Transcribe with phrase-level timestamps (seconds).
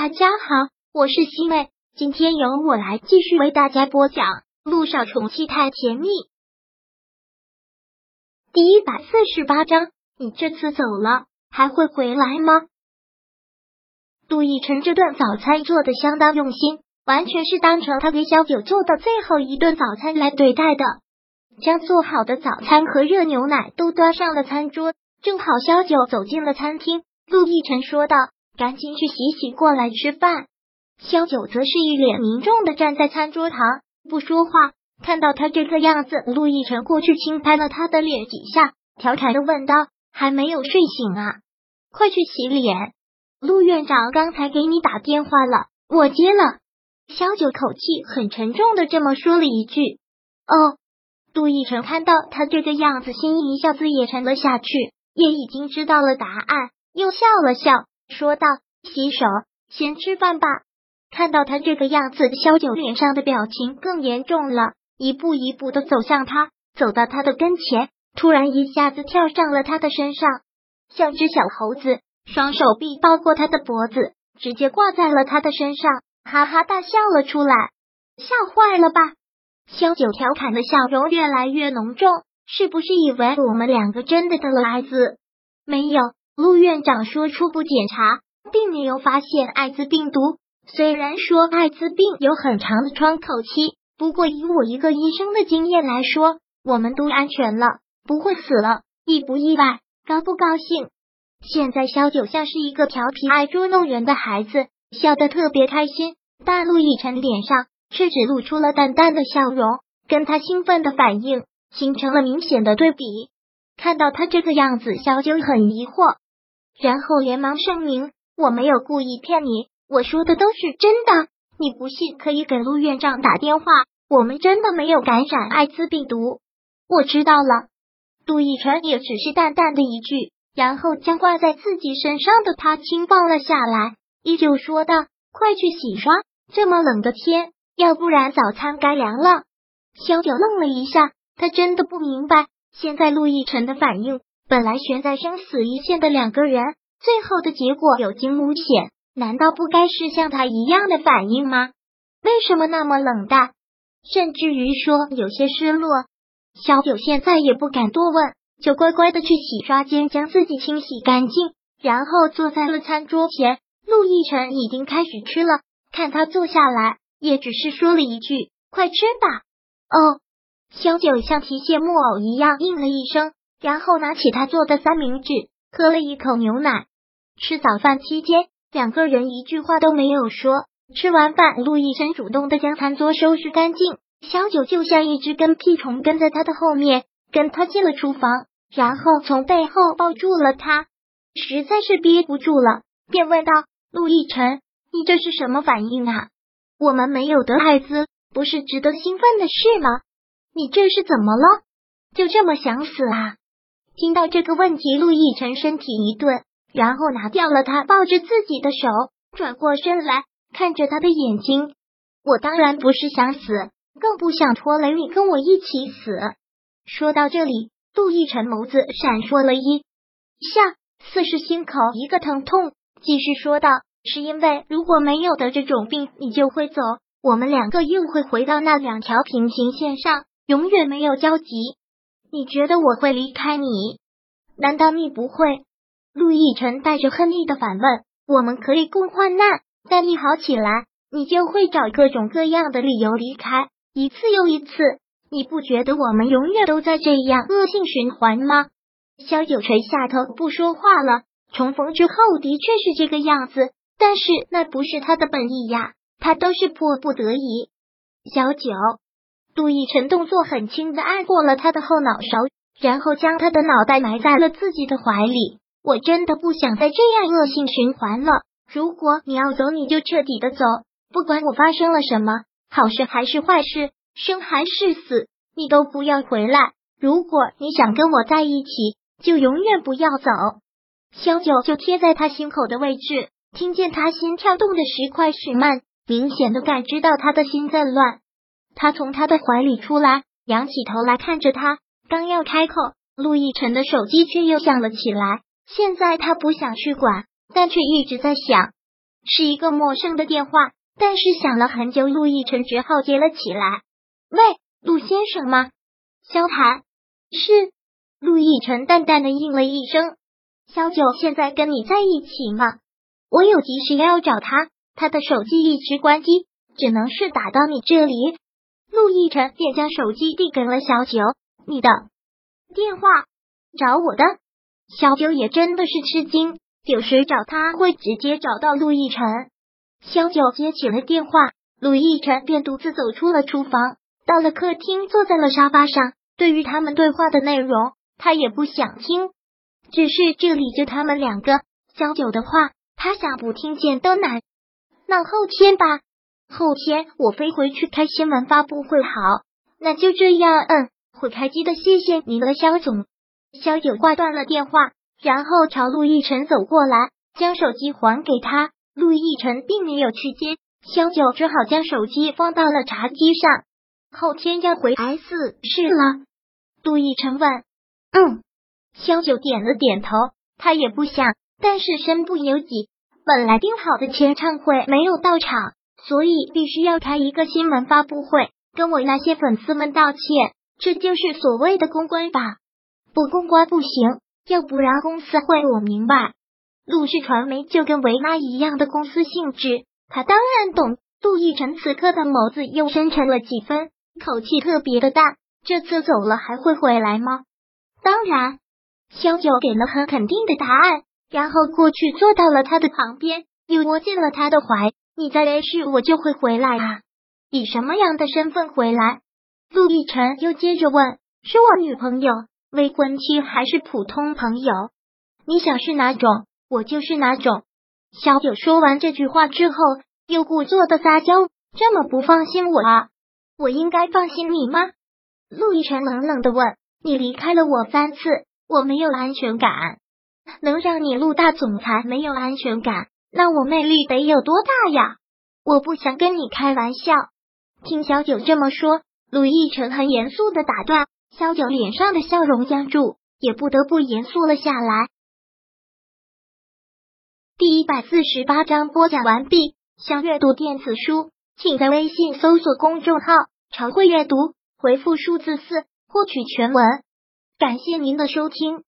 [0.00, 4.24] 大家好，我是西妹，今天由我来继续为大家播讲
[4.62, 6.06] 《路上宠妻太甜蜜》
[8.52, 9.88] 第一百四十八章。
[10.16, 12.66] 你这次走了，还会回来吗？
[14.28, 20.84] 杜奕晨这顿早餐做的相当用心，完全是当成他给小九做的最后一顿早餐来对待的。
[21.60, 27.02] 将做好的早餐和热牛奶都端上了餐桌，正好小九走进了餐厅。
[27.26, 28.14] 陆亦辰说道
[28.58, 30.46] ：“赶紧去洗洗，过来吃饭。”
[31.00, 33.58] 萧九则是一脸凝重的站在餐桌旁，
[34.10, 34.50] 不说话。
[35.00, 39.74] 看到他这个样子，陆亦辰过去轻拍了他的脸几下，调侃的问道
[40.12, 41.36] ：“还没有睡醒啊？
[41.92, 42.92] 快去洗脸。”
[43.40, 46.58] 陆院长刚才给你打电话了，我接了。
[47.06, 49.80] 萧九口气很沉重的这么说了一句
[50.50, 50.76] ：“哦。”
[51.32, 54.66] 陆亦辰看到他这个样子，心一下子也沉了下去，
[55.14, 56.70] 也已经知道了答案。
[56.92, 57.70] 又笑了笑，
[58.08, 58.46] 说道
[58.82, 59.26] ：“洗手，
[59.68, 60.48] 先吃饭吧。”
[61.10, 70.28] 看到他这个样子，萧九脸上的表情更严重了，一步一步的走向他，走到他的跟前，突然一下子跳上了他的身上，
[70.90, 77.54] 像只小猴子，双手臂抱过他的脖子，直接挂在了他的身上，哈哈大笑了出来。
[78.16, 79.00] 吓坏了吧？
[79.68, 82.10] 萧九调侃的笑容越来越浓重，
[82.46, 85.18] 是不是以为我们两个真的得了艾滋？
[85.64, 86.00] 没有。
[86.38, 88.20] 陆院长说，初步检查
[88.52, 90.20] 并没有发现艾滋病毒。
[90.68, 97.66] 虽然说艾滋病有很长的窗口期，不过以我一个医生的经验来说，我们都安全了，
[98.04, 98.82] 不会死了。
[99.04, 99.80] 意不意外？
[100.06, 100.90] 高不高兴？
[101.42, 106.14] 现在萧九像是一个调皮爱捉弄人的孩子，笑得特别开心。
[106.44, 109.66] 但陆亦辰脸上却只露出了淡淡的笑容，
[110.06, 111.42] 跟他兴奋的反应
[111.74, 113.04] 形成了明显的对比。
[113.76, 116.14] 看到他这个样子，萧九很疑惑。
[116.80, 121.28] 然后连忙声明：“我没有故意骗你，我说的都是真的。
[121.58, 123.64] 你不信可以给陆院长打电话，
[124.08, 126.40] 我们真的没有感染艾滋病毒。”
[126.88, 127.66] 我知道了，
[128.24, 134.94] 杜奕晨也只是淡淡的一句，然后将挂在自己身上的他轻放了下来，依旧说道
[135.32, 136.14] ：“快去洗刷，
[136.52, 139.42] 这么冷的天，要不然早餐该凉了。”
[140.06, 144.20] 萧九愣了一下，他真的不明白现在陆亦辰的反应。
[144.48, 146.64] 本来悬在生死一线的两个人，
[147.00, 151.68] 最后的结果有惊无险，难道不该是像他一样的反应吗？
[152.22, 153.52] 为什么那么冷淡，
[154.10, 155.90] 甚至于说有些失落？
[156.54, 158.32] 小九现在也不敢多问，
[158.62, 163.58] 就乖乖的去洗刷间将自己清洗干净，然后坐在了餐桌前。
[163.86, 165.60] 陆亦辰已经开始吃了，
[165.92, 169.42] 看他坐下来，也只是说了一句：“快吃吧。”
[169.88, 170.20] 哦，
[170.70, 173.32] 小九像提线木偶一样应了一声。
[173.60, 175.32] 然后拿起他做的三明治，
[175.72, 176.86] 喝了一口牛奶。
[177.40, 180.52] 吃早饭期间，两个人一句话都没有说。
[180.94, 190.86] 吃完饭，陆亦辰主动的将餐桌收拾干净，小九就像一只跟屁虫跟在他的后面，跟他进了厨房，然后从背后抱住了他。
[191.34, 193.52] 实在是憋不住了，便问道
[193.92, 194.60] ：“陆亦辰，
[194.92, 196.28] 你这是什么反应啊？
[196.78, 200.00] 我们没有得艾滋，不是值得兴奋的事吗？
[200.54, 201.62] 你这是怎么了？
[202.14, 203.34] 就这么想死啊？”
[203.98, 206.42] 听到这个问题，陆亦辰身体一顿，
[206.72, 208.88] 然后拿掉了他抱着自己的手，
[209.36, 210.22] 转过身来
[210.54, 211.74] 看着他的眼睛。
[212.24, 213.40] 我当然不是想死，
[214.00, 216.16] 更不想拖累你跟我一起死。
[216.86, 219.82] 说到这里，陆亦辰眸子闪烁了一
[220.54, 222.70] 下，似是心口一个疼痛，
[223.02, 223.68] 继续说道
[224.08, 226.80] ：“是因为如果没有得这种病，你就会走，
[227.20, 231.46] 我们两个又会回到那两条平行线上，永远没有交集。”
[232.30, 233.66] 你觉得我会离开你？
[234.56, 235.64] 难道你不会？
[236.12, 238.04] 陆亦辰带着恨意的反问。
[238.26, 244.68] 我们可以共患难，但你好起来，你就会找各种各样的理由离开，一次又一次。
[245.30, 248.66] 你不觉得我们永远都在这样恶性循环吗？
[249.26, 251.22] 萧九垂下头不说话了。
[251.52, 252.12] 重逢之后
[252.42, 257.70] 的确是这个样子，但是那不是他的本意呀，他都是迫不得已。
[258.34, 258.70] 小九。
[259.58, 262.38] 陆亦辰动作很轻的按过了他的后脑勺，
[262.80, 265.58] 然后将他的脑袋埋在了自己的怀里。
[265.82, 268.42] 我真的不想再这样恶性循环了。
[268.72, 270.64] 如果你要走，你就彻底的走，
[271.12, 272.34] 不管我发生了什么，
[272.70, 275.26] 好事还是坏事，生还是死，
[275.56, 276.70] 你都不要回来。
[277.00, 278.70] 如果你想跟我在一起，
[279.24, 280.30] 就永远不要走。
[281.10, 288.20] 萧九就贴在他心口的位置，听见他心跳动的时快时慢，明显的感知到他的心在乱。
[288.80, 291.78] 他从他的怀里出来，仰起头来看着他，
[292.08, 292.74] 刚要开口，
[293.16, 295.40] 陆亦辰的手机却又响了起来。
[295.66, 298.70] 现在他不想去管，但却一直在想。
[299.24, 300.52] 是一个陌生的电话，
[300.96, 303.82] 但是响了很久，陆亦辰只好接了起来。
[304.30, 304.38] 喂，
[304.80, 305.70] 陆先生吗？
[306.22, 306.82] 萧谈
[307.32, 307.72] 是。
[308.20, 310.16] 陆亦辰淡淡的应了一声。
[310.72, 312.64] 萧九现在跟你在一起吗？
[313.28, 316.46] 我有急事要找他，他的手机一直关机，
[316.76, 318.38] 只能是打到你这里。
[318.90, 321.20] 陆亦辰便将手机递给了小九，
[321.66, 321.88] 你的
[322.74, 323.08] 电话
[323.78, 324.24] 找我的。
[324.98, 329.24] 小九也真的是吃惊，有时找他会直接找到陆亦辰。
[330.00, 331.30] 小九接起了电话，
[331.80, 333.96] 陆亦辰便独自走出了厨房，
[334.26, 336.12] 到了客厅，坐在了沙发上。
[336.36, 339.30] 对于他们对话的内容，他也不想听。
[339.92, 341.60] 只是这里就他们两个，
[341.94, 344.40] 小九的话，他想不听见都难。
[345.06, 346.00] 那后天吧，
[346.48, 349.02] 后天我飞回去开新闻发布会。
[349.02, 349.10] 好，
[349.78, 350.64] 那就这样。
[350.68, 353.04] 嗯，会开机的，谢谢您了，肖总。
[353.62, 354.92] 肖九挂断了电话，
[355.22, 358.70] 然后朝陆亦辰走过来，将手机还给他。
[358.94, 363.64] 陆亦辰并没有去接，肖九只好将手机放到了茶几上。
[364.10, 365.22] 后天要回 S
[365.62, 366.24] 市了，
[366.82, 367.50] 陆亦辰问。
[368.12, 368.42] 嗯。
[368.94, 370.16] 肖九点了点头，
[370.56, 372.88] 他也不想，但是身不由己。
[373.24, 375.74] 本来定好的签唱会没有到场，
[376.06, 380.20] 所以必须要开一个新闻发布会，跟我那些粉丝们道歉。
[380.78, 382.40] 这就是所谓的公关吧？
[383.12, 385.66] 不公关不行，要不然公司会。
[385.66, 386.34] 我明白，
[386.86, 390.98] 陆氏传媒就跟维拉一样的公司性质，他当然懂。
[391.20, 393.90] 陆亦辰此刻的眸子又深沉了几分，
[394.24, 395.22] 口气特别的大。
[395.64, 397.40] 这次走了还会回来吗？
[398.02, 398.58] 当然。
[399.10, 404.92] 萧九给了很肯定的答案，然后过去坐到了他的旁边，又窝进了他的怀。
[405.18, 407.00] 你在 A 市，我就会回来啊。
[407.50, 409.20] 以什么样的身份回来？
[409.68, 412.32] 陆亦辰又接着问：“是我女朋友、
[412.70, 414.72] 未婚妻，还是普通朋友？
[415.44, 417.64] 你想是哪种，我就是哪种。”
[418.22, 419.74] 小九说完这句话之后，
[420.28, 423.08] 又故作的撒娇：“这么不放心我啊？
[423.58, 424.78] 我应该放心你吗？”
[425.50, 428.18] 陆亦辰冷冷的问：“你离开了我三次。”
[428.70, 429.72] 我没有安全感，
[430.60, 435.16] 能让你陆大总裁没有安全感，那我魅力得有多大呀？
[435.64, 437.12] 我不想跟你开玩笑。
[437.84, 445.08] 听小九这么说，陆亦辰很严肃的打断，小九脸上的笑容僵住，也不得不严肃了下来。
[447.58, 449.76] 第一百四十八章播讲完毕。
[449.98, 453.26] 想阅读电子书，请在微信搜索公众号
[453.74, 454.36] “常会阅读”，
[454.78, 456.84] 回复数字四获取全文。
[457.58, 458.84] 感谢您的收听。